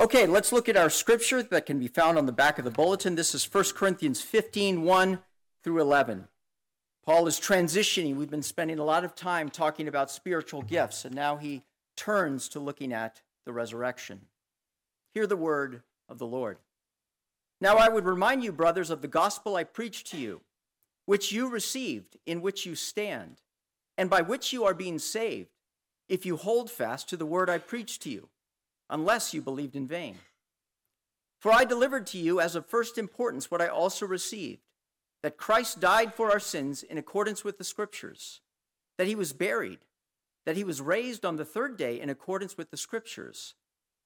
[0.00, 2.70] Okay, let's look at our scripture that can be found on the back of the
[2.70, 3.16] bulletin.
[3.16, 5.18] This is 1 Corinthians 15 1
[5.62, 6.26] through 11.
[7.04, 8.16] Paul is transitioning.
[8.16, 11.64] We've been spending a lot of time talking about spiritual gifts, and now he
[11.98, 14.22] turns to looking at the resurrection.
[15.12, 16.56] Hear the word of the Lord.
[17.60, 20.40] Now I would remind you, brothers, of the gospel I preached to you,
[21.04, 23.42] which you received, in which you stand,
[23.98, 25.50] and by which you are being saved,
[26.08, 28.30] if you hold fast to the word I preached to you,
[28.90, 30.16] unless you believed in vain.
[31.38, 34.60] For I delivered to you as of first importance what I also received
[35.22, 38.40] that Christ died for our sins in accordance with the Scriptures,
[38.96, 39.80] that he was buried,
[40.46, 43.54] that he was raised on the third day in accordance with the Scriptures,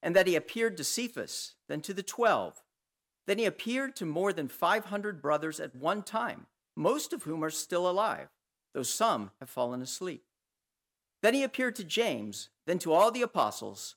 [0.02, 2.62] and that he appeared to Cephas, then to the twelve.
[3.26, 7.50] Then he appeared to more than 500 brothers at one time, most of whom are
[7.50, 8.28] still alive,
[8.74, 10.24] though some have fallen asleep.
[11.22, 13.96] Then he appeared to James, then to all the apostles,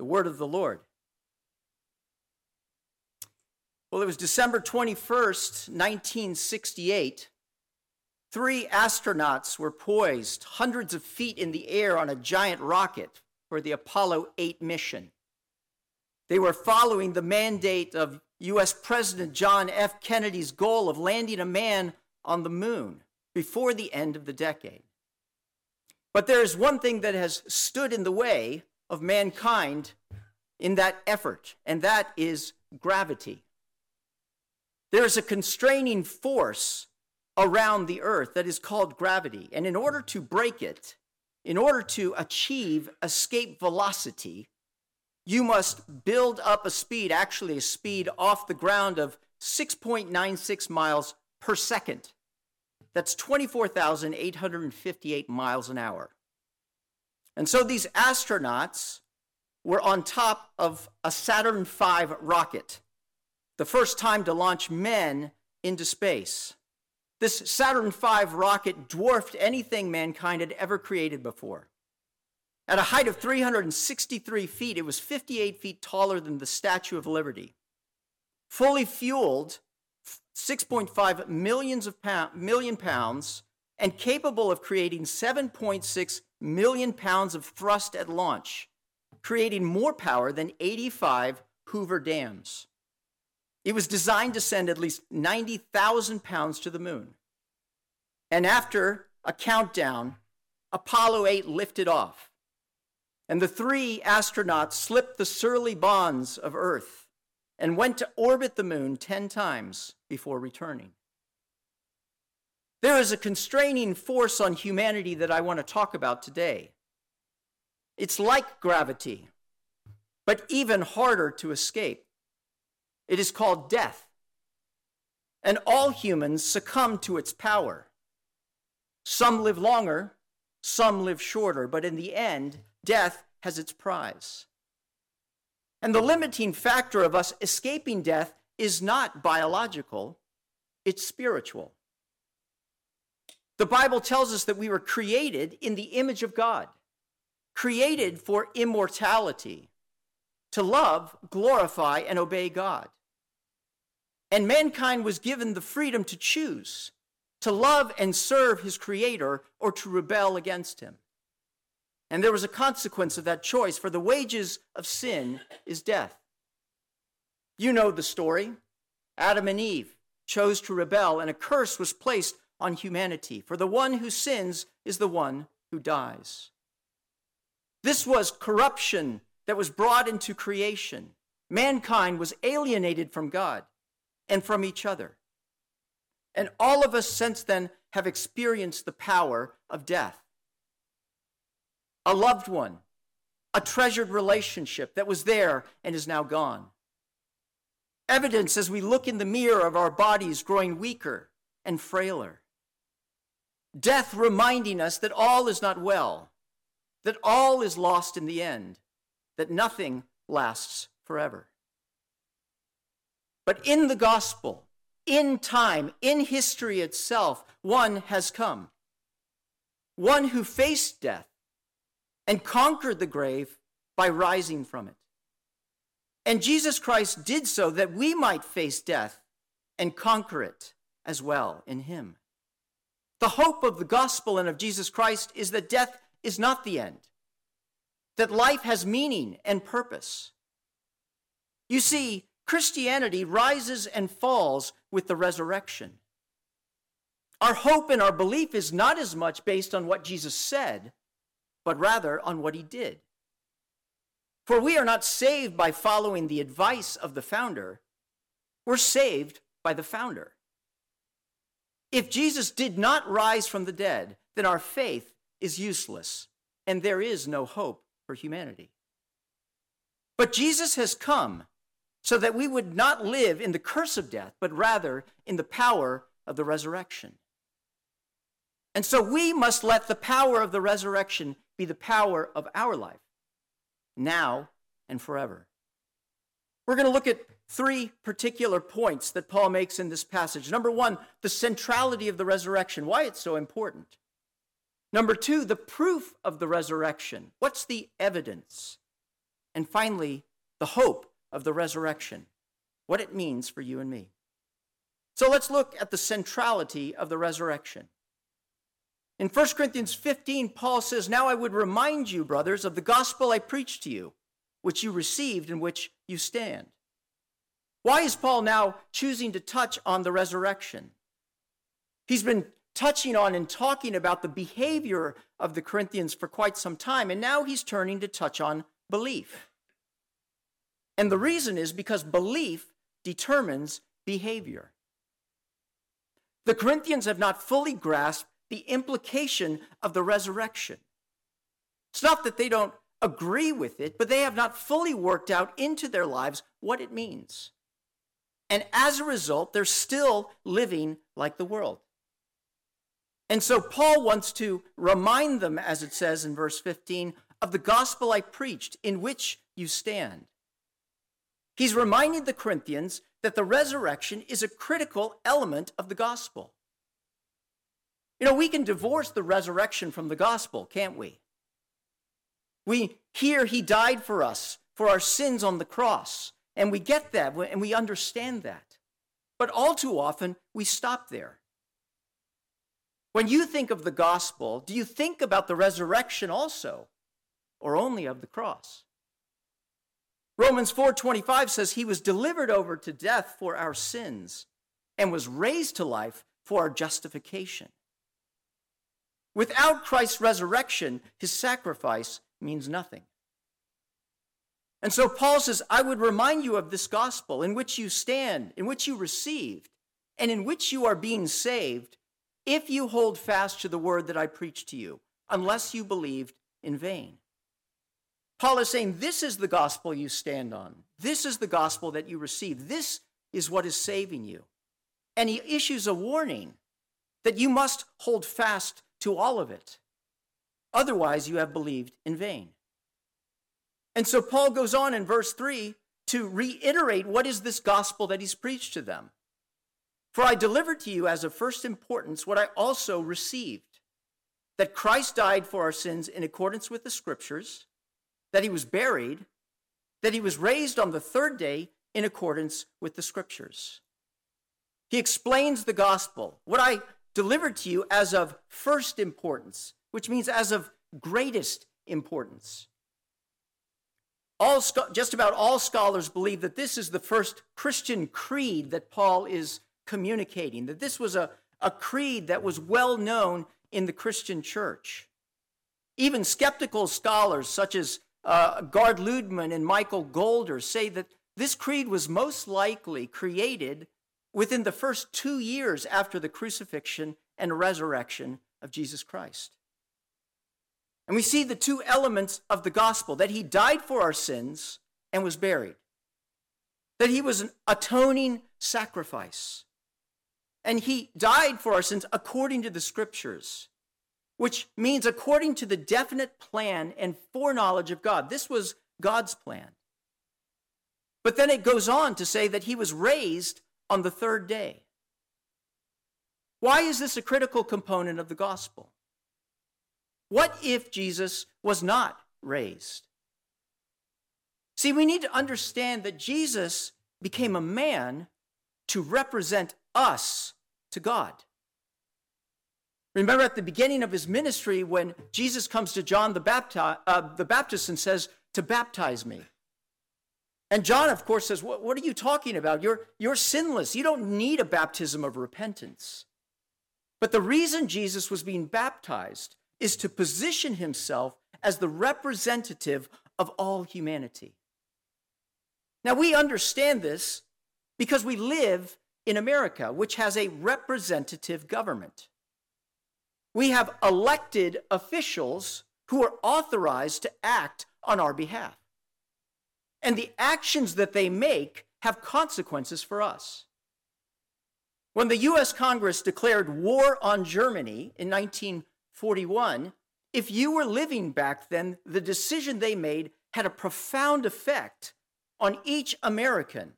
[0.00, 0.80] The word of the Lord.
[3.92, 7.28] Well, it was December 21st, 1968.
[8.32, 13.60] Three astronauts were poised hundreds of feet in the air on a giant rocket for
[13.60, 15.10] the Apollo 8 mission.
[16.30, 18.72] They were following the mandate of U.S.
[18.72, 20.00] President John F.
[20.00, 21.92] Kennedy's goal of landing a man
[22.24, 23.02] on the moon
[23.34, 24.84] before the end of the decade.
[26.14, 29.92] But there is one thing that has stood in the way of mankind
[30.58, 33.44] in that effort, and that is gravity.
[34.92, 36.88] There is a constraining force
[37.38, 39.48] around the earth that is called gravity.
[39.52, 40.96] And in order to break it,
[41.44, 44.48] in order to achieve escape velocity,
[45.24, 51.14] you must build up a speed, actually a speed off the ground of 6.96 miles
[51.40, 52.12] per second.
[52.94, 56.10] That's 24,858 miles an hour.
[57.40, 59.00] And so these astronauts
[59.64, 62.80] were on top of a Saturn V rocket,
[63.56, 65.30] the first time to launch men
[65.62, 66.52] into space.
[67.18, 71.68] This Saturn V rocket dwarfed anything mankind had ever created before.
[72.68, 77.06] At a height of 363 feet, it was 58 feet taller than the Statue of
[77.06, 77.54] Liberty.
[78.50, 79.60] Fully fueled,
[80.36, 83.44] 6.5 millions of pound, million pounds,
[83.80, 88.68] and capable of creating 7.6 million pounds of thrust at launch,
[89.22, 92.66] creating more power than 85 Hoover dams.
[93.64, 97.14] It was designed to send at least 90,000 pounds to the moon.
[98.30, 100.16] And after a countdown,
[100.72, 102.30] Apollo 8 lifted off
[103.30, 107.06] and the three astronauts slipped the surly bonds of Earth
[107.60, 110.90] and went to orbit the moon 10 times before returning.
[112.82, 116.70] There is a constraining force on humanity that I want to talk about today.
[117.98, 119.28] It's like gravity,
[120.26, 122.04] but even harder to escape.
[123.08, 124.06] It is called death.
[125.42, 127.88] And all humans succumb to its power.
[129.04, 130.16] Some live longer,
[130.62, 134.46] some live shorter, but in the end, death has its prize.
[135.82, 140.18] And the limiting factor of us escaping death is not biological,
[140.84, 141.72] it's spiritual.
[143.60, 146.68] The Bible tells us that we were created in the image of God,
[147.54, 148.20] created hmm.
[148.20, 149.68] for immortality,
[150.52, 152.88] to love, glorify, and obey God.
[154.30, 156.92] And mankind was given the freedom to choose
[157.42, 160.96] to love and serve his Creator or to rebel against him.
[162.10, 166.16] And there was a consequence of that choice, for the wages of sin is death.
[167.58, 168.52] You know the story.
[169.18, 169.96] Adam and Eve
[170.26, 173.40] chose to rebel, and a curse was placed on humanity.
[173.40, 176.50] For the one who sins is the one who dies.
[177.82, 181.10] This was corruption that was brought into creation.
[181.48, 183.64] Mankind was alienated from God
[184.28, 185.16] and from each other.
[186.34, 190.16] And all of us since then have experienced the power of death
[192.06, 192.78] a loved one,
[193.52, 196.66] a treasured relationship that was there and is now gone.
[198.08, 201.28] Evidence as we look in the mirror of our bodies growing weaker
[201.64, 202.39] and frailer.
[203.78, 206.30] Death reminding us that all is not well,
[207.04, 208.78] that all is lost in the end,
[209.36, 211.48] that nothing lasts forever.
[213.46, 214.64] But in the gospel,
[215.06, 218.70] in time, in history itself, one has come.
[219.96, 221.26] One who faced death
[222.26, 223.58] and conquered the grave
[223.96, 224.94] by rising from it.
[226.24, 229.20] And Jesus Christ did so that we might face death
[229.78, 230.74] and conquer it
[231.04, 232.16] as well in him.
[233.20, 236.80] The hope of the gospel and of Jesus Christ is that death is not the
[236.80, 237.08] end,
[238.16, 240.32] that life has meaning and purpose.
[241.68, 245.92] You see, Christianity rises and falls with the resurrection.
[247.40, 250.92] Our hope and our belief is not as much based on what Jesus said,
[251.64, 253.00] but rather on what he did.
[254.46, 257.80] For we are not saved by following the advice of the founder,
[258.66, 260.32] we're saved by the founder.
[261.92, 266.28] If Jesus did not rise from the dead, then our faith is useless
[266.66, 268.70] and there is no hope for humanity.
[270.16, 271.44] But Jesus has come
[272.02, 275.44] so that we would not live in the curse of death, but rather in the
[275.44, 277.14] power of the resurrection.
[278.74, 282.76] And so we must let the power of the resurrection be the power of our
[282.76, 283.00] life,
[283.96, 284.50] now
[284.88, 285.48] and forever.
[286.66, 287.20] We're going to look at
[287.50, 290.52] three particular points that Paul makes in this passage.
[290.52, 293.96] Number one, the centrality of the resurrection, why it's so important.
[294.92, 297.32] Number two, the proof of the resurrection.
[297.40, 298.78] What's the evidence?
[299.52, 300.24] And finally,
[300.60, 302.26] the hope of the resurrection,
[302.86, 304.10] what it means for you and me.
[305.16, 307.88] So let's look at the centrality of the resurrection.
[309.18, 313.32] In 1 Corinthians 15, Paul says, Now I would remind you, brothers, of the gospel
[313.32, 314.12] I preached to you,
[314.62, 316.68] which you received, in which you stand.
[317.82, 320.90] Why is Paul now choosing to touch on the resurrection?
[322.06, 326.76] He's been touching on and talking about the behavior of the Corinthians for quite some
[326.76, 329.50] time, and now he's turning to touch on belief.
[330.98, 332.66] And the reason is because belief
[333.04, 334.72] determines behavior.
[336.44, 340.78] The Corinthians have not fully grasped the implication of the resurrection.
[341.92, 345.52] It's not that they don't agree with it, but they have not fully worked out
[345.56, 347.52] into their lives what it means.
[348.50, 351.78] And as a result, they're still living like the world.
[353.30, 357.58] And so Paul wants to remind them, as it says in verse 15, of the
[357.58, 360.26] gospel I preached, in which you stand.
[361.56, 366.52] He's reminding the Corinthians that the resurrection is a critical element of the gospel.
[368.18, 371.20] You know, we can divorce the resurrection from the gospel, can't we?
[372.66, 377.12] We hear he died for us, for our sins on the cross, and we get
[377.12, 378.76] that and we understand that.
[379.38, 381.38] But all too often, we stop there.
[383.12, 386.88] When you think of the gospel, do you think about the resurrection also,
[387.60, 388.84] or only of the cross?
[390.36, 394.46] Romans 4:25 says he was delivered over to death for our sins
[394.98, 397.72] and was raised to life for our justification.
[399.34, 403.04] Without Christ's resurrection, his sacrifice means nothing.
[404.82, 408.52] And so Paul says, I would remind you of this gospel in which you stand,
[408.56, 409.68] in which you received,
[410.18, 411.96] and in which you are being saved
[412.46, 416.34] if you hold fast to the word that I preached to you, unless you believed
[416.62, 417.18] in vain.
[418.38, 420.74] Paul is saying, This is the gospel you stand on.
[420.98, 422.68] This is the gospel that you receive.
[422.68, 423.00] This
[423.32, 424.44] is what is saving you.
[425.16, 426.54] And he issues a warning
[427.24, 429.78] that you must hold fast to all of it.
[430.72, 432.50] Otherwise, you have believed in vain.
[433.94, 435.74] And so Paul goes on in verse 3
[436.08, 439.10] to reiterate what is this gospel that he's preached to them.
[440.12, 443.80] For I delivered to you as of first importance what I also received
[444.58, 447.66] that Christ died for our sins in accordance with the scriptures,
[448.32, 449.24] that he was buried,
[450.02, 453.80] that he was raised on the third day in accordance with the scriptures.
[454.90, 456.80] He explains the gospel, what I
[457.14, 460.70] delivered to you as of first importance, which means as of
[461.00, 462.68] greatest importance.
[464.40, 469.26] All, just about all scholars believe that this is the first Christian creed that Paul
[469.26, 471.28] is communicating, that this was a,
[471.60, 475.08] a creed that was well known in the Christian church.
[475.98, 481.06] Even skeptical scholars such as uh, Gerd Lüdemann and Michael Goulder say that
[481.36, 483.86] this creed was most likely created
[484.32, 489.52] within the first two years after the crucifixion and resurrection of Jesus Christ.
[491.10, 494.78] And we see the two elements of the gospel that he died for our sins
[495.12, 495.74] and was buried,
[497.00, 499.64] that he was an atoning sacrifice,
[500.64, 503.70] and he died for our sins according to the scriptures,
[504.36, 508.30] which means according to the definite plan and foreknowledge of God.
[508.30, 509.70] This was God's plan.
[511.24, 514.84] But then it goes on to say that he was raised on the third day.
[516.60, 518.89] Why is this a critical component of the gospel?
[520.30, 523.06] What if Jesus was not raised?
[524.76, 528.28] See, we need to understand that Jesus became a man
[528.88, 530.54] to represent us
[530.92, 531.34] to God.
[533.14, 537.34] Remember at the beginning of his ministry when Jesus comes to John the, Bapti- uh,
[537.36, 539.42] the Baptist and says, To baptize me.
[540.70, 542.82] And John, of course, says, what, what are you talking about?
[542.82, 543.96] You're, you're sinless.
[543.96, 546.26] You don't need a baptism of repentance.
[547.20, 553.08] But the reason Jesus was being baptized is to position himself as the representative
[553.38, 554.54] of all humanity.
[556.04, 557.42] Now, we understand this
[557.98, 558.96] because we live
[559.26, 562.28] in America, which has a representative government.
[563.54, 568.76] We have elected officials who are authorized to act on our behalf.
[570.02, 573.66] And the actions that they make have consequences for us.
[575.12, 578.30] When the US Congress declared war on Germany in
[579.18, 579.92] 1941,
[580.32, 585.12] if you were living back then, the decision they made had a profound effect
[585.58, 586.94] on each American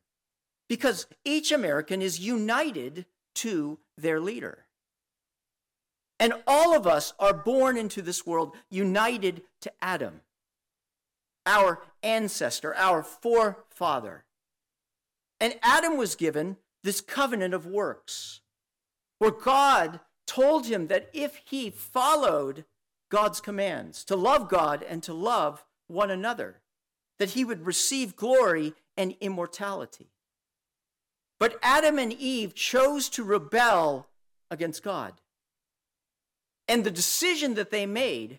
[0.69, 4.67] because each American is united to their leader.
[6.21, 10.21] And all of us are born into this world united to Adam,
[11.47, 14.25] our ancestor, our forefather.
[15.41, 18.41] And Adam was given this covenant of works,
[19.19, 22.65] where God told him that if he followed
[23.11, 26.61] God's commands, to love God and to love one another,
[27.19, 30.11] that he would receive glory and immortality.
[31.39, 34.09] But Adam and Eve chose to rebel
[34.51, 35.15] against God.
[36.69, 38.39] And the decision that they made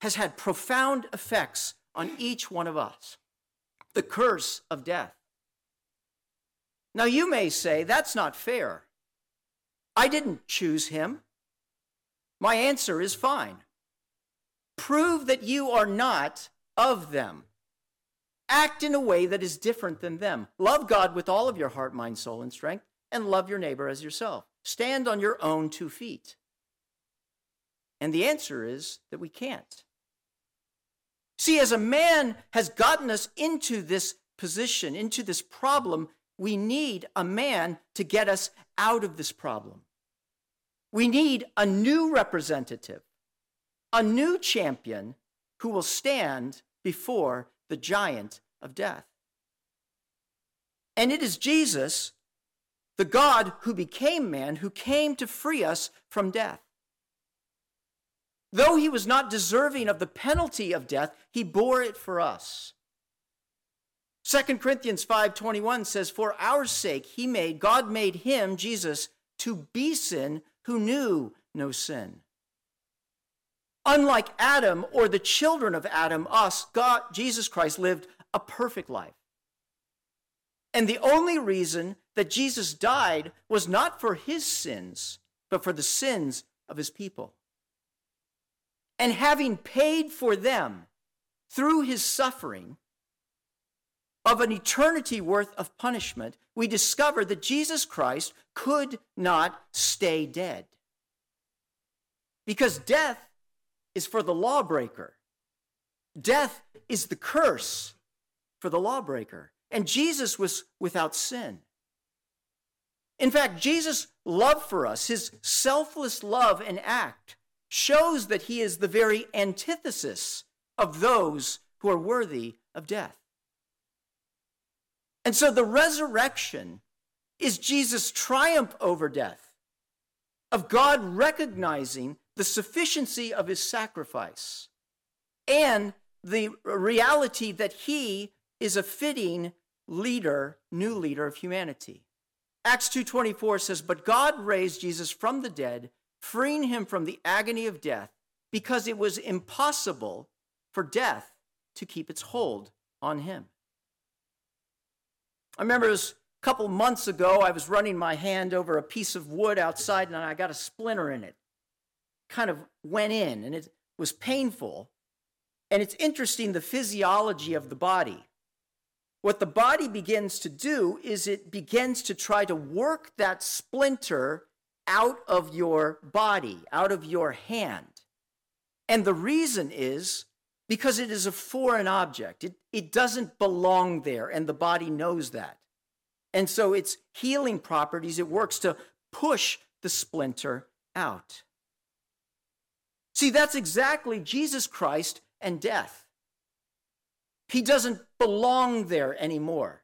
[0.00, 3.16] has had profound effects on each one of us
[3.94, 5.14] the curse of death.
[6.94, 8.85] Now, you may say, that's not fair.
[9.96, 11.22] I didn't choose him.
[12.38, 13.58] My answer is fine.
[14.76, 17.44] Prove that you are not of them.
[18.48, 20.48] Act in a way that is different than them.
[20.58, 23.88] Love God with all of your heart, mind, soul, and strength, and love your neighbor
[23.88, 24.44] as yourself.
[24.62, 26.36] Stand on your own two feet.
[28.00, 29.84] And the answer is that we can't.
[31.38, 37.06] See, as a man has gotten us into this position, into this problem, we need
[37.16, 39.82] a man to get us out of this problem.
[40.96, 43.02] We need a new representative,
[43.92, 45.14] a new champion
[45.60, 49.04] who will stand before the giant of death.
[50.96, 52.12] And it is Jesus,
[52.96, 56.62] the God who became man, who came to free us from death.
[58.50, 62.72] Though he was not deserving of the penalty of death, he bore it for us.
[64.24, 69.10] 2 Corinthians 5:21 says for our sake he made God made him Jesus
[69.40, 72.20] to be sin who knew no sin.
[73.84, 79.14] Unlike Adam or the children of Adam, us, God Jesus Christ lived a perfect life.
[80.74, 85.20] And the only reason that Jesus died was not for his sins,
[85.50, 87.32] but for the sins of his people.
[88.98, 90.86] And having paid for them
[91.50, 92.76] through his suffering,
[94.26, 100.66] of an eternity worth of punishment, we discover that Jesus Christ could not stay dead.
[102.44, 103.30] Because death
[103.94, 105.14] is for the lawbreaker,
[106.20, 107.94] death is the curse
[108.60, 109.52] for the lawbreaker.
[109.70, 111.58] And Jesus was without sin.
[113.18, 117.36] In fact, Jesus' love for us, his selfless love and act,
[117.68, 120.44] shows that he is the very antithesis
[120.78, 123.16] of those who are worthy of death.
[125.26, 126.82] And so the resurrection
[127.40, 129.56] is Jesus' triumph over death,
[130.52, 134.68] of God recognizing the sufficiency of his sacrifice
[135.48, 139.52] and the reality that he is a fitting
[139.88, 142.04] leader, new leader of humanity.
[142.64, 145.90] Acts 2:24 says, "But God raised Jesus from the dead,
[146.20, 148.12] freeing him from the agony of death,
[148.52, 150.30] because it was impossible
[150.70, 151.34] for death
[151.74, 152.70] to keep its hold
[153.02, 153.50] on him."
[155.56, 158.82] I remember it was a couple months ago, I was running my hand over a
[158.82, 161.34] piece of wood outside and I got a splinter in it.
[162.28, 164.90] Kind of went in and it was painful.
[165.70, 168.24] And it's interesting the physiology of the body.
[169.22, 174.44] What the body begins to do is it begins to try to work that splinter
[174.86, 178.02] out of your body, out of your hand.
[178.88, 180.26] And the reason is
[180.68, 182.44] because it is a foreign object.
[182.44, 185.58] It, it doesn't belong there, and the body knows that.
[186.32, 188.76] And so its healing properties, it works to
[189.12, 191.42] push the splinter out.
[193.14, 196.04] See, that's exactly Jesus Christ and death.
[197.48, 199.82] He doesn't belong there anymore.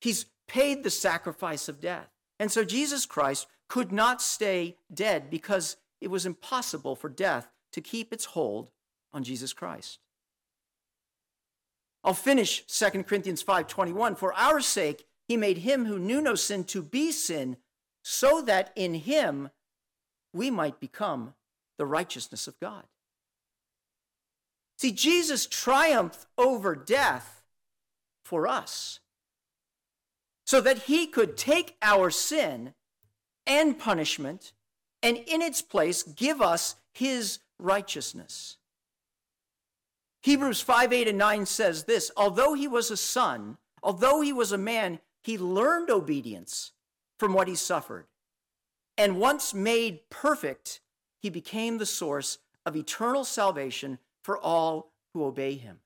[0.00, 2.08] He's paid the sacrifice of death.
[2.40, 7.80] And so Jesus Christ could not stay dead because it was impossible for death to
[7.80, 8.70] keep its hold
[9.12, 9.98] on Jesus Christ.
[12.04, 16.64] I'll finish 2 Corinthians 5:21 for our sake he made him who knew no sin
[16.64, 17.56] to be sin
[18.02, 19.50] so that in him
[20.32, 21.34] we might become
[21.78, 22.84] the righteousness of God.
[24.78, 27.44] See Jesus triumphed over death
[28.24, 29.00] for us
[30.44, 32.74] so that he could take our sin
[33.46, 34.52] and punishment
[35.02, 38.58] and in its place give us his righteousness.
[40.22, 44.52] Hebrews 5 8 and 9 says this Although he was a son, although he was
[44.52, 46.72] a man, he learned obedience
[47.18, 48.06] from what he suffered.
[48.96, 50.80] And once made perfect,
[51.20, 55.80] he became the source of eternal salvation for all who obey him.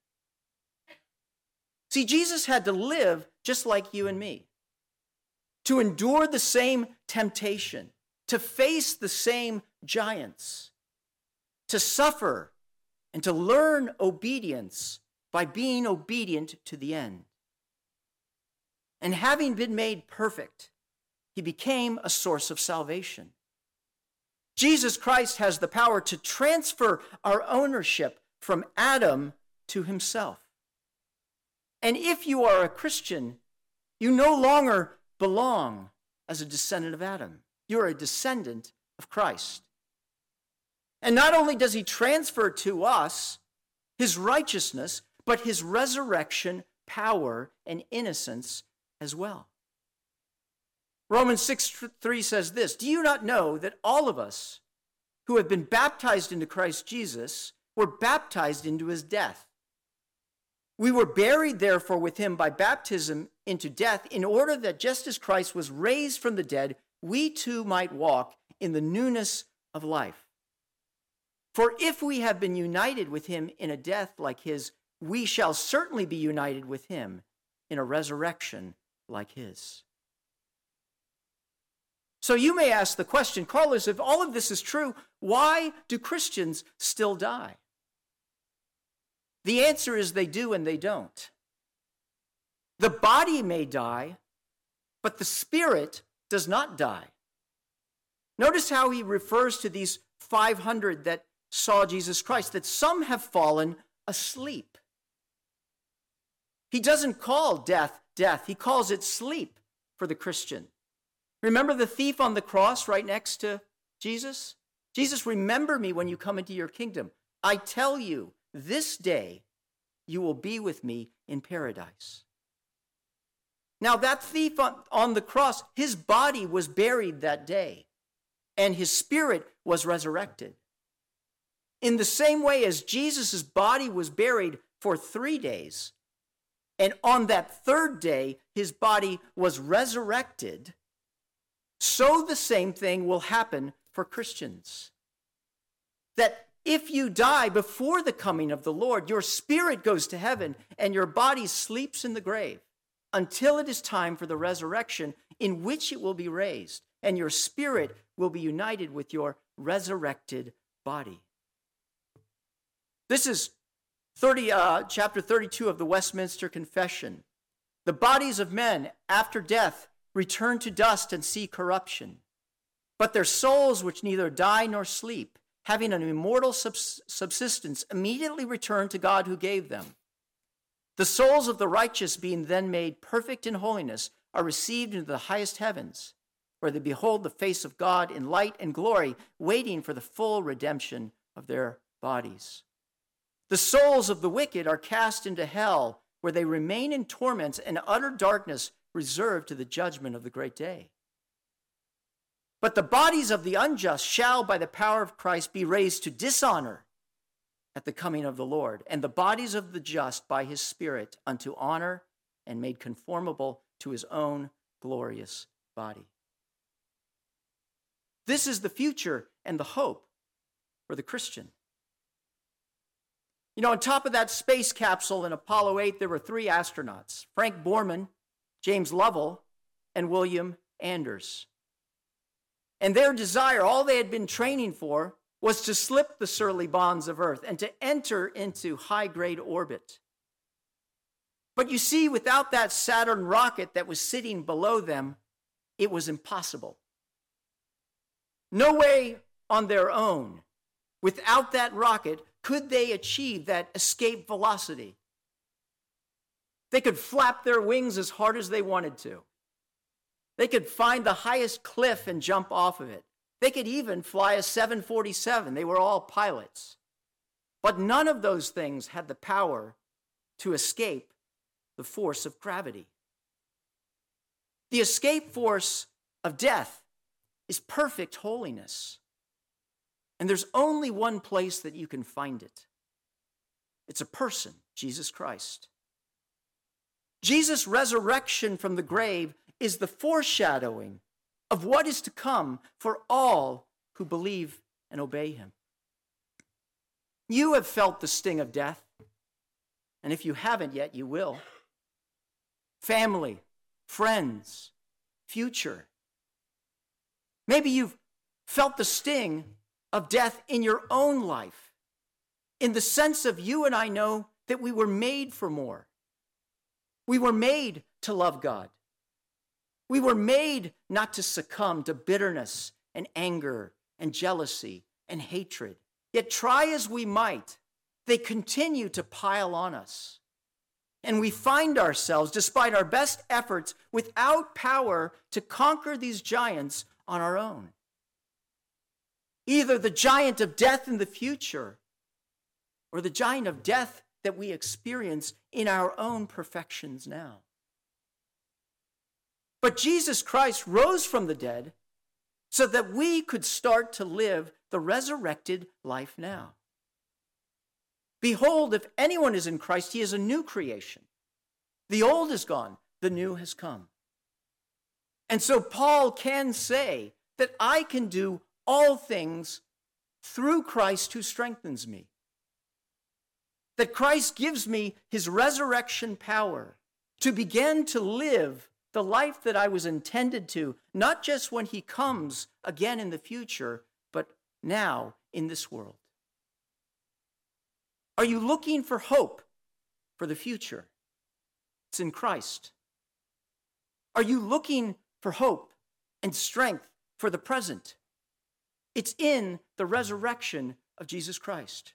[1.90, 4.46] See, Jesus had to live just like you and me,
[5.64, 7.90] to endure the same temptation,
[8.28, 10.72] to face the same giants,
[11.68, 12.50] to suffer
[13.16, 15.00] and to learn obedience
[15.32, 17.24] by being obedient to the end.
[19.00, 20.68] And having been made perfect,
[21.34, 23.30] he became a source of salvation.
[24.54, 29.32] Jesus Christ has the power to transfer our ownership from Adam
[29.68, 30.40] to himself.
[31.80, 33.38] And if you are a Christian,
[33.98, 35.88] you no longer belong
[36.28, 37.38] as a descendant of Adam.
[37.66, 39.62] You're a descendant of Christ.
[41.06, 43.38] And not only does he transfer to us
[43.96, 48.64] his righteousness, but his resurrection power and innocence
[49.00, 49.48] as well.
[51.08, 54.58] Romans 6 3 says this Do you not know that all of us
[55.28, 59.46] who have been baptized into Christ Jesus were baptized into his death?
[60.76, 65.18] We were buried, therefore, with him by baptism into death, in order that just as
[65.18, 70.25] Christ was raised from the dead, we too might walk in the newness of life.
[71.56, 75.54] For if we have been united with him in a death like his, we shall
[75.54, 77.22] certainly be united with him
[77.70, 78.74] in a resurrection
[79.08, 79.82] like his.
[82.20, 85.98] So you may ask the question, Carlos, if all of this is true, why do
[85.98, 87.56] Christians still die?
[89.46, 91.30] The answer is they do and they don't.
[92.80, 94.18] The body may die,
[95.02, 97.06] but the spirit does not die.
[98.38, 103.76] Notice how he refers to these 500 that saw Jesus Christ, that some have fallen
[104.06, 104.78] asleep.
[106.70, 109.60] He doesn't call death death, he calls it sleep
[109.98, 110.66] for the Christian.
[111.42, 113.60] Remember the thief on the cross right next to
[114.00, 114.56] Jesus?
[114.94, 117.12] Jesus, remember me when you come into your kingdom.
[117.42, 119.44] I tell you, this day
[120.06, 122.24] you will be with me in paradise.
[123.80, 127.86] Now, that thief on, on the cross, his body was buried that day,
[128.56, 130.54] and his spirit was resurrected.
[131.80, 135.92] In the same way as Jesus' body was buried for three days,
[136.78, 140.74] and on that third day his body was resurrected,
[141.78, 144.90] so the same thing will happen for Christians.
[146.16, 150.56] That if you die before the coming of the Lord, your spirit goes to heaven
[150.78, 152.60] and your body sleeps in the grave
[153.12, 157.30] until it is time for the resurrection in which it will be raised, and your
[157.30, 160.52] spirit will be united with your resurrected
[160.84, 161.20] body.
[163.08, 163.50] This is
[164.16, 167.22] 30, uh, chapter 32 of the Westminster Confession.
[167.84, 172.18] The bodies of men after death return to dust and see corruption.
[172.98, 178.98] But their souls, which neither die nor sleep, having an immortal subsistence, immediately return to
[178.98, 179.94] God who gave them.
[180.96, 185.18] The souls of the righteous, being then made perfect in holiness, are received into the
[185.18, 186.14] highest heavens,
[186.60, 190.42] where they behold the face of God in light and glory, waiting for the full
[190.42, 192.62] redemption of their bodies.
[193.48, 197.78] The souls of the wicked are cast into hell, where they remain in torments and
[197.86, 200.90] utter darkness, reserved to the judgment of the great day.
[202.60, 206.10] But the bodies of the unjust shall, by the power of Christ, be raised to
[206.10, 206.84] dishonor
[207.76, 211.16] at the coming of the Lord, and the bodies of the just by his Spirit
[211.26, 212.04] unto honor
[212.46, 216.08] and made conformable to his own glorious body.
[218.26, 220.06] This is the future and the hope
[220.86, 221.50] for the Christian.
[223.56, 227.24] You know, on top of that space capsule in Apollo 8, there were three astronauts
[227.34, 228.08] Frank Borman,
[228.62, 229.42] James Lovell,
[229.94, 231.46] and William Anders.
[232.82, 237.08] And their desire, all they had been training for, was to slip the surly bonds
[237.08, 240.00] of Earth and to enter into high grade orbit.
[241.54, 245.16] But you see, without that Saturn rocket that was sitting below them,
[245.78, 246.76] it was impossible.
[248.52, 249.16] No way
[249.48, 250.42] on their own,
[251.00, 254.94] without that rocket, could they achieve that escape velocity.
[256.70, 259.24] They could flap their wings as hard as they wanted to.
[260.38, 263.02] They could find the highest cliff and jump off of it.
[263.40, 265.54] They could even fly a 747.
[265.54, 266.76] They were all pilots.
[267.64, 269.74] But none of those things had the power
[270.38, 271.12] to escape
[271.76, 272.86] the force of gravity.
[274.70, 275.86] The escape force
[276.22, 276.80] of death
[277.48, 279.00] is perfect holiness.
[280.18, 282.66] And there's only one place that you can find it
[283.88, 285.68] it's a person, Jesus Christ.
[287.22, 291.00] Jesus' resurrection from the grave is the foreshadowing
[291.50, 295.52] of what is to come for all who believe and obey him.
[297.28, 298.82] You have felt the sting of death,
[300.02, 301.38] and if you haven't yet, you will.
[302.80, 303.42] Family,
[303.86, 304.70] friends,
[305.26, 305.86] future.
[307.48, 307.96] Maybe you've
[308.46, 309.44] felt the sting
[309.96, 311.72] of death in your own life,
[312.60, 315.86] in the sense of you and I know that we were made for more.
[317.06, 318.68] We were made to love God.
[319.88, 325.76] We were made not to succumb to bitterness and anger and jealousy and hatred.
[326.12, 327.56] Yet, try as we might,
[328.06, 330.20] they continue to pile on us.
[331.02, 337.22] And we find ourselves, despite our best efforts, without power to conquer these giants on
[337.22, 337.70] our own.
[339.46, 341.78] Either the giant of death in the future
[342.92, 347.38] or the giant of death that we experience in our own perfections now.
[349.62, 351.72] But Jesus Christ rose from the dead
[352.50, 356.54] so that we could start to live the resurrected life now.
[358.20, 361.02] Behold, if anyone is in Christ, he is a new creation.
[361.88, 363.88] The old is gone, the new has come.
[365.28, 369.60] And so Paul can say that I can do all things
[370.22, 372.08] through Christ who strengthens me.
[373.76, 376.76] That Christ gives me his resurrection power
[377.20, 381.82] to begin to live the life that I was intended to, not just when He
[381.82, 384.28] comes again in the future, but
[384.62, 385.96] now in this world.
[388.16, 389.42] Are you looking for hope
[390.16, 390.86] for the future?
[391.90, 392.72] It's in Christ.
[394.14, 395.72] Are you looking for hope
[396.22, 397.96] and strength for the present?
[398.96, 401.92] It's in the resurrection of Jesus Christ.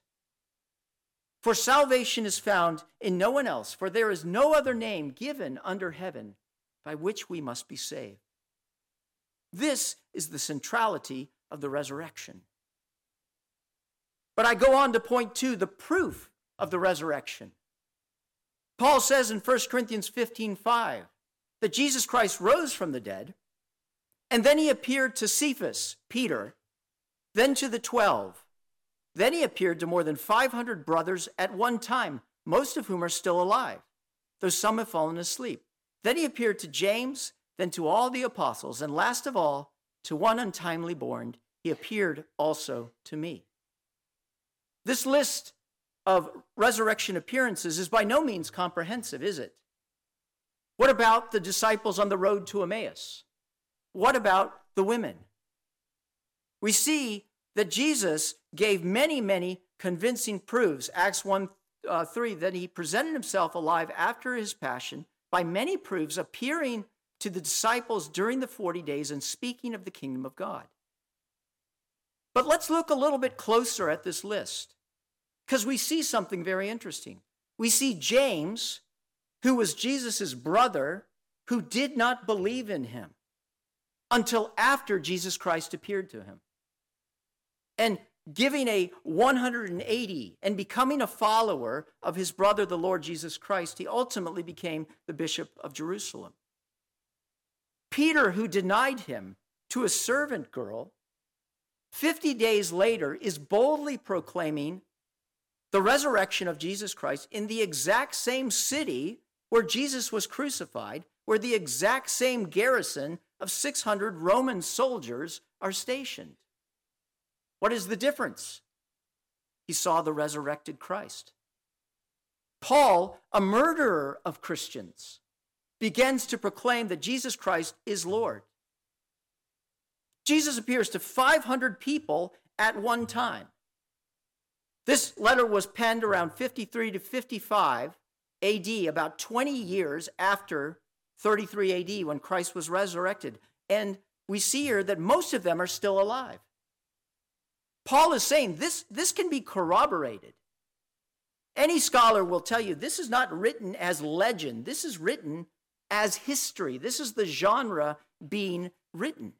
[1.42, 5.60] For salvation is found in no one else, for there is no other name given
[5.64, 6.36] under heaven
[6.86, 8.20] by which we must be saved.
[9.52, 12.42] This is the centrality of the resurrection.
[14.38, 17.54] But I go on to point to the proof of the resurrection.
[18.78, 21.06] Paul says in 1 Corinthians 15 5
[21.62, 23.34] that Jesus Christ rose from the dead,
[24.30, 26.54] and then he appeared to Cephas, Peter,
[27.34, 28.44] then to the twelve.
[29.14, 33.10] Then he appeared to more than 500 brothers at one time, most of whom are
[33.10, 33.82] still alive,
[34.40, 35.64] though some have fallen asleep.
[36.04, 39.74] Then he appeared to James, then to all the apostles, and last of all,
[40.06, 43.46] to one untimely born, he appeared also to me.
[44.86, 45.54] This list
[46.06, 49.54] of resurrection appearances is by no means comprehensive, is it?
[50.78, 53.26] What about the disciples on the road to Emmaus?
[53.94, 55.16] What about the women?
[56.62, 60.90] We see that Jesus gave many, many convincing proofs.
[60.94, 61.50] Acts 1
[61.90, 66.86] uh, 3, that he presented himself alive after his passion by many proofs, appearing
[67.20, 70.66] to the disciples during the 40 days and speaking of the kingdom of God.
[72.34, 74.76] But let's look a little bit closer at this list
[75.46, 77.22] because we see something very interesting.
[77.58, 78.82] We see James,
[79.44, 81.06] who was Jesus' brother,
[81.48, 83.12] who did not believe in him
[84.10, 86.40] until after Jesus Christ appeared to him.
[87.82, 87.98] And
[88.32, 93.88] giving a 180 and becoming a follower of his brother, the Lord Jesus Christ, he
[93.88, 96.34] ultimately became the Bishop of Jerusalem.
[97.90, 99.36] Peter, who denied him
[99.72, 100.92] to a servant girl,
[101.92, 104.84] 50 days later is boldly proclaiming
[105.72, 111.40] the resurrection of Jesus Christ in the exact same city where Jesus was crucified, where
[111.40, 116.36] the exact same garrison of 600 Roman soldiers are stationed.
[117.62, 118.62] What is the difference?
[119.68, 121.32] He saw the resurrected Christ.
[122.60, 125.20] Paul, a murderer of Christians,
[125.80, 128.42] begins to proclaim that Jesus Christ is Lord.
[130.26, 133.48] Jesus appears to 500 people at one time.
[134.88, 137.96] This letter was penned around 53 to 55
[138.42, 140.80] AD, about 20 years after
[141.20, 143.38] 33 AD when Christ was resurrected.
[143.70, 146.40] And we see here that most of them are still alive.
[147.86, 150.34] Paul is saying this, this can be corroborated.
[151.56, 155.48] Any scholar will tell you this is not written as legend, this is written
[155.92, 156.78] as history.
[156.78, 159.34] This is the genre being written.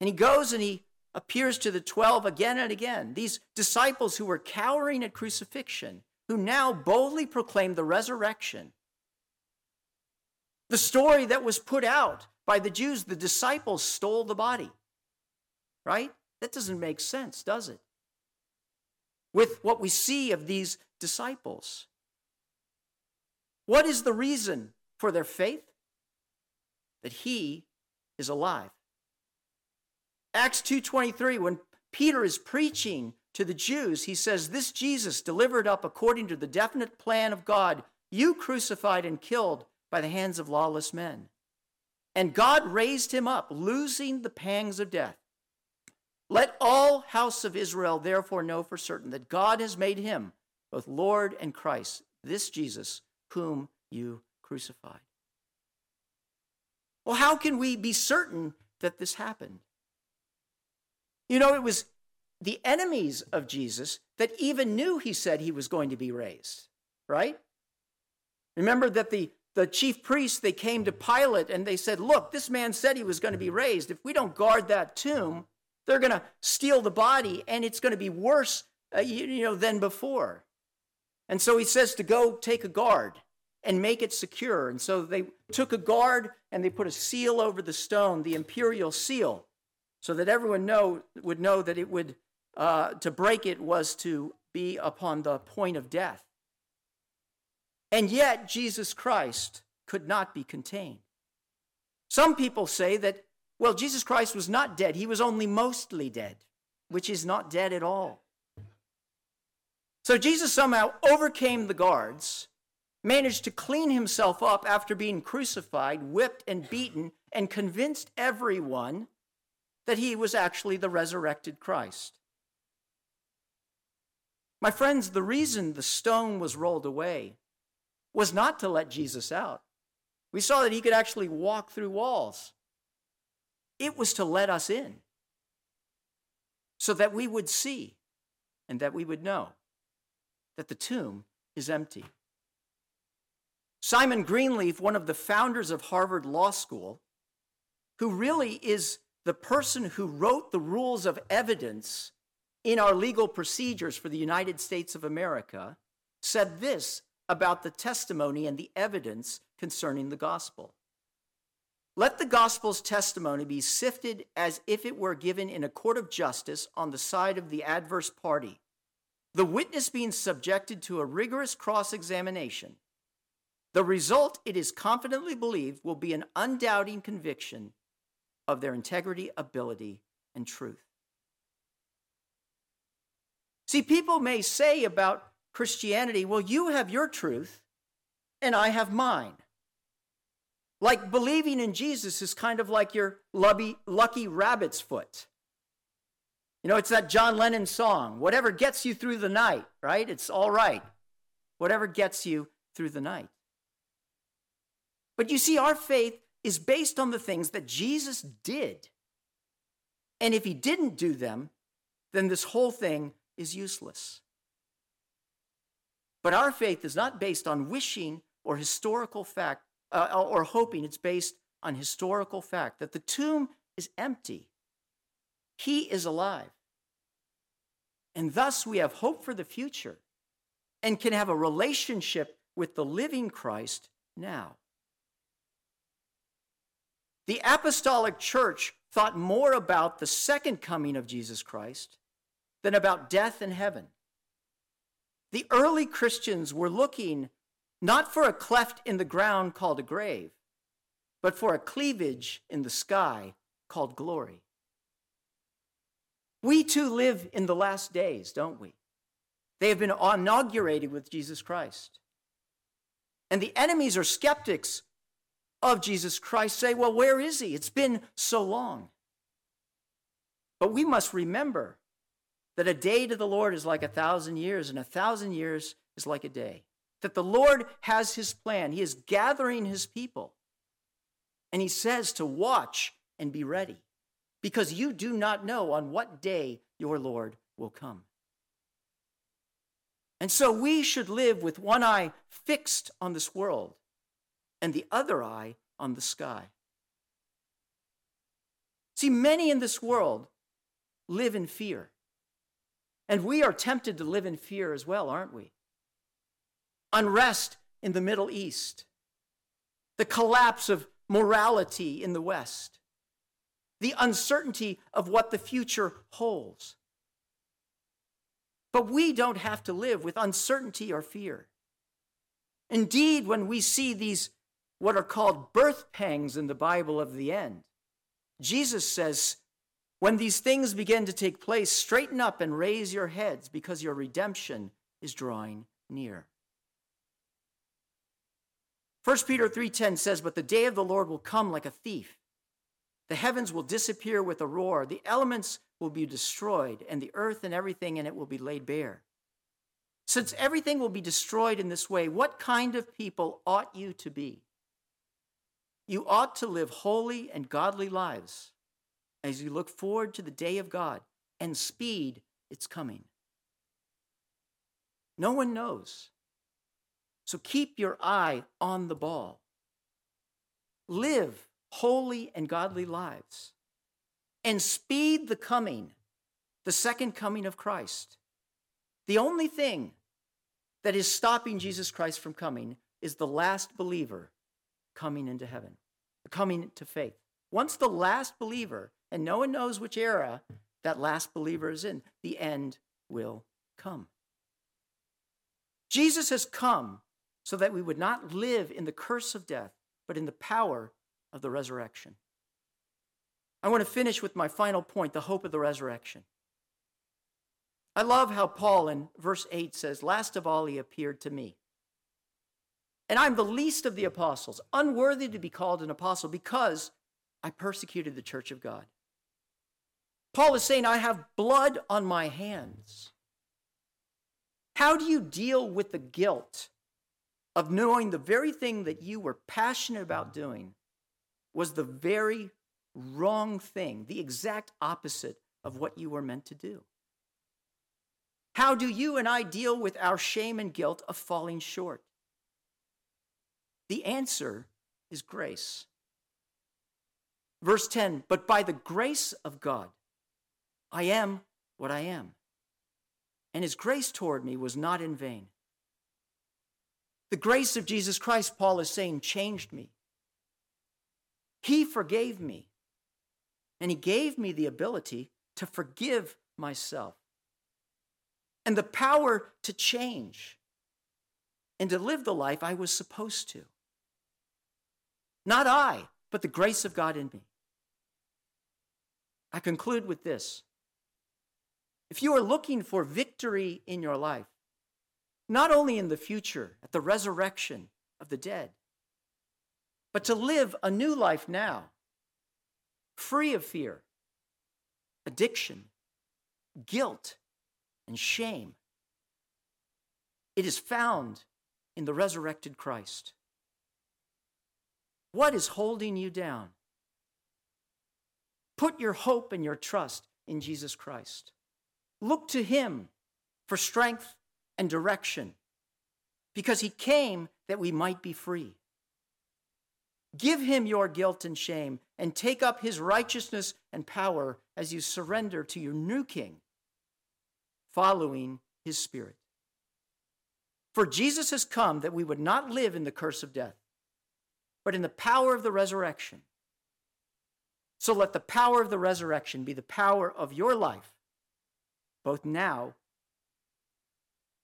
[0.00, 3.14] And he goes and he appears to the 12 again and again.
[3.14, 8.72] These disciples who were cowering at crucifixion, who now boldly proclaim the resurrection.
[10.70, 14.70] The story that was put out by the Jews, the disciples stole the body.
[15.84, 16.12] Right?
[16.42, 17.78] That doesn't make sense, does it?
[19.32, 21.86] With what we see of these disciples.
[23.66, 25.62] What is the reason for their faith?
[27.04, 27.66] That he
[28.18, 28.70] is alive.
[30.34, 31.60] Acts 2:23 when
[31.92, 36.48] Peter is preaching to the Jews, he says, This Jesus delivered up according to the
[36.48, 41.28] definite plan of God, you crucified and killed by the hands of lawless men.
[42.16, 45.21] And God raised him up, losing the pangs of death.
[46.32, 50.32] Let all house of Israel therefore know for certain that God has made him
[50.70, 55.00] both Lord and Christ, this Jesus whom you crucified.
[57.04, 59.58] Well, how can we be certain that this happened?
[61.28, 61.84] You know, it was
[62.40, 66.68] the enemies of Jesus that even knew he said he was going to be raised,
[67.10, 67.38] right?
[68.56, 72.48] Remember that the, the chief priests, they came to Pilate and they said, Look, this
[72.48, 73.90] man said he was going to be raised.
[73.90, 75.44] If we don't guard that tomb,
[75.86, 78.64] they're going to steal the body and it's going to be worse
[78.96, 80.44] uh, you, you know, than before.
[81.28, 83.14] And so he says to go take a guard
[83.62, 84.68] and make it secure.
[84.68, 88.34] And so they took a guard and they put a seal over the stone, the
[88.34, 89.46] imperial seal
[90.00, 92.16] so that everyone know, would know that it would,
[92.56, 96.24] uh, to break it was to be upon the point of death.
[97.90, 100.98] And yet, Jesus Christ could not be contained.
[102.08, 103.24] Some people say that,
[103.62, 106.34] well, Jesus Christ was not dead, he was only mostly dead,
[106.88, 108.20] which is not dead at all.
[110.02, 112.48] So Jesus somehow overcame the guards,
[113.04, 119.06] managed to clean himself up after being crucified, whipped, and beaten, and convinced everyone
[119.86, 122.18] that he was actually the resurrected Christ.
[124.60, 127.36] My friends, the reason the stone was rolled away
[128.12, 129.62] was not to let Jesus out.
[130.32, 132.54] We saw that he could actually walk through walls.
[133.82, 134.94] It was to let us in
[136.78, 137.96] so that we would see
[138.68, 139.48] and that we would know
[140.56, 141.24] that the tomb
[141.56, 142.04] is empty.
[143.80, 147.00] Simon Greenleaf, one of the founders of Harvard Law School,
[147.98, 152.12] who really is the person who wrote the rules of evidence
[152.62, 155.76] in our legal procedures for the United States of America,
[156.22, 160.72] said this about the testimony and the evidence concerning the gospel.
[161.94, 166.10] Let the gospel's testimony be sifted as if it were given in a court of
[166.10, 168.60] justice on the side of the adverse party,
[169.34, 172.76] the witness being subjected to a rigorous cross examination.
[173.74, 177.72] The result, it is confidently believed, will be an undoubting conviction
[178.48, 180.00] of their integrity, ability,
[180.34, 180.82] and truth.
[183.66, 187.60] See, people may say about Christianity, well, you have your truth
[188.40, 189.34] and I have mine.
[190.82, 195.28] Like believing in Jesus is kind of like your lucky, lucky rabbit's foot.
[196.64, 200.10] You know, it's that John Lennon song, whatever gets you through the night, right?
[200.10, 200.82] It's all right.
[201.58, 203.28] Whatever gets you through the night.
[205.16, 208.88] But you see, our faith is based on the things that Jesus did.
[210.20, 211.50] And if he didn't do them,
[212.12, 214.20] then this whole thing is useless.
[216.24, 220.98] But our faith is not based on wishing or historical fact uh, or hoping, it's
[220.98, 224.48] based on historical fact that the tomb is empty.
[225.56, 226.50] He is alive.
[228.14, 229.98] And thus we have hope for the future
[230.82, 234.56] and can have a relationship with the living Christ now.
[237.26, 241.98] The apostolic church thought more about the second coming of Jesus Christ
[242.62, 243.86] than about death and heaven.
[245.30, 247.30] The early Christians were looking
[247.82, 250.30] not for a cleft in the ground called a grave,
[251.20, 253.34] but for a cleavage in the sky
[253.68, 254.40] called glory.
[256.42, 258.74] We too live in the last days, don't we?
[259.60, 261.98] They have been inaugurated with Jesus Christ.
[263.30, 264.82] And the enemies or skeptics
[265.60, 267.54] of Jesus Christ say, well, where is he?
[267.54, 268.88] It's been so long.
[270.60, 271.78] But we must remember
[272.56, 275.74] that a day to the Lord is like a thousand years, and a thousand years
[275.96, 276.64] is like a day.
[277.02, 280.32] That the Lord has his plan, he is gathering his people.
[281.52, 283.76] And he says to watch and be ready,
[284.40, 288.04] because you do not know on what day your Lord will come.
[290.20, 293.74] And so we should live with one eye fixed on this world
[294.60, 296.44] and the other eye on the sky.
[298.94, 300.28] See, many in this world
[301.08, 301.90] live in fear.
[303.08, 305.51] And we are tempted to live in fear as well, aren't we?
[306.92, 308.84] Unrest in the Middle East,
[309.98, 312.78] the collapse of morality in the West,
[313.80, 316.76] the uncertainty of what the future holds.
[318.72, 321.48] But we don't have to live with uncertainty or fear.
[322.70, 324.30] Indeed, when we see these,
[324.78, 327.62] what are called birth pangs in the Bible of the end,
[328.40, 329.36] Jesus says,
[330.00, 333.94] when these things begin to take place, straighten up and raise your heads because your
[333.94, 336.26] redemption is drawing near.
[339.04, 342.18] 1 Peter 3:10 says, "But the day of the Lord will come like a thief.
[343.08, 347.44] The heavens will disappear with a roar, the elements will be destroyed, and the earth
[347.44, 349.02] and everything in it will be laid bare.
[350.06, 354.10] Since everything will be destroyed in this way, what kind of people ought you to
[354.10, 354.44] be?
[355.86, 358.52] You ought to live holy and godly lives
[359.24, 361.02] as you look forward to the day of God
[361.40, 363.04] and speed its coming.
[365.18, 366.10] No one knows.
[367.24, 369.40] So keep your eye on the ball.
[370.88, 373.52] Live holy and godly lives
[374.44, 375.92] and speed the coming,
[376.64, 378.18] the second coming of Christ.
[379.06, 379.92] The only thing
[380.84, 384.30] that is stopping Jesus Christ from coming is the last believer
[384.94, 385.76] coming into heaven,
[386.30, 387.14] coming to faith.
[387.50, 390.42] Once the last believer, and no one knows which era
[390.84, 393.44] that last believer is in, the end will
[393.76, 394.08] come.
[395.88, 397.00] Jesus has come
[397.42, 399.72] so that we would not live in the curse of death,
[400.06, 400.92] but in the power
[401.32, 402.14] of the resurrection.
[403.62, 406.24] I want to finish with my final point the hope of the resurrection.
[407.94, 411.56] I love how Paul in verse 8 says, Last of all, he appeared to me.
[413.08, 416.90] And I'm the least of the apostles, unworthy to be called an apostle because
[417.42, 418.86] I persecuted the church of God.
[420.32, 423.12] Paul is saying, I have blood on my hands.
[424.76, 426.70] How do you deal with the guilt
[427.54, 430.74] of knowing the very thing that you were passionate about doing
[431.54, 432.50] was the very
[432.94, 436.82] wrong thing, the exact opposite of what you were meant to do.
[438.54, 442.02] How do you and I deal with our shame and guilt of falling short?
[443.88, 444.66] The answer
[445.10, 445.86] is grace.
[447.62, 449.88] Verse 10 But by the grace of God,
[450.90, 451.40] I am
[451.78, 452.32] what I am.
[453.54, 455.48] And his grace toward me was not in vain.
[457.32, 459.88] The grace of Jesus Christ, Paul is saying, changed me.
[461.62, 462.66] He forgave me
[463.80, 467.14] and He gave me the ability to forgive myself
[468.66, 470.58] and the power to change
[471.80, 473.64] and to live the life I was supposed to.
[475.46, 477.40] Not I, but the grace of God in me.
[479.54, 480.64] I conclude with this.
[482.10, 484.51] If you are looking for victory in your life,
[485.52, 487.88] not only in the future, at the resurrection
[488.22, 488.70] of the dead,
[490.14, 491.90] but to live a new life now,
[493.18, 494.00] free of fear,
[495.26, 495.84] addiction,
[496.86, 497.36] guilt,
[498.08, 498.72] and shame.
[500.56, 501.44] It is found
[501.96, 503.34] in the resurrected Christ.
[505.32, 506.68] What is holding you down?
[508.78, 511.52] Put your hope and your trust in Jesus Christ.
[512.22, 513.08] Look to Him
[513.68, 514.34] for strength
[514.78, 515.54] and direction
[516.54, 518.74] because He came that we might be free.
[520.36, 525.00] Give him your guilt and shame, and take up his righteousness and power as you
[525.00, 526.56] surrender to your new king,
[527.92, 529.36] following his spirit.
[530.94, 533.76] For Jesus has come that we would not live in the curse of death,
[534.84, 536.42] but in the power of the resurrection.
[537.98, 541.12] So let the power of the resurrection be the power of your life,
[542.24, 542.94] both now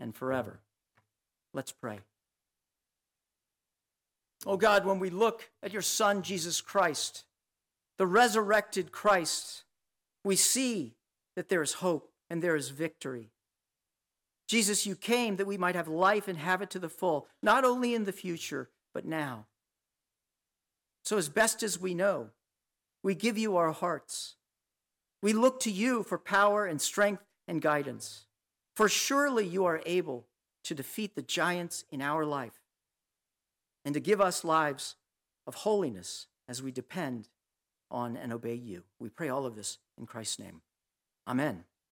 [0.00, 0.60] and forever.
[1.52, 2.00] Let's pray.
[4.46, 7.24] Oh God, when we look at your Son, Jesus Christ,
[7.96, 9.64] the resurrected Christ,
[10.24, 10.94] we see
[11.34, 13.30] that there is hope and there is victory.
[14.46, 17.64] Jesus, you came that we might have life and have it to the full, not
[17.64, 19.46] only in the future, but now.
[21.04, 22.30] So, as best as we know,
[23.02, 24.36] we give you our hearts.
[25.22, 28.26] We look to you for power and strength and guidance.
[28.78, 30.28] For surely you are able
[30.62, 32.62] to defeat the giants in our life
[33.84, 34.94] and to give us lives
[35.48, 37.28] of holiness as we depend
[37.90, 38.84] on and obey you.
[39.00, 40.60] We pray all of this in Christ's name.
[41.26, 41.64] Amen.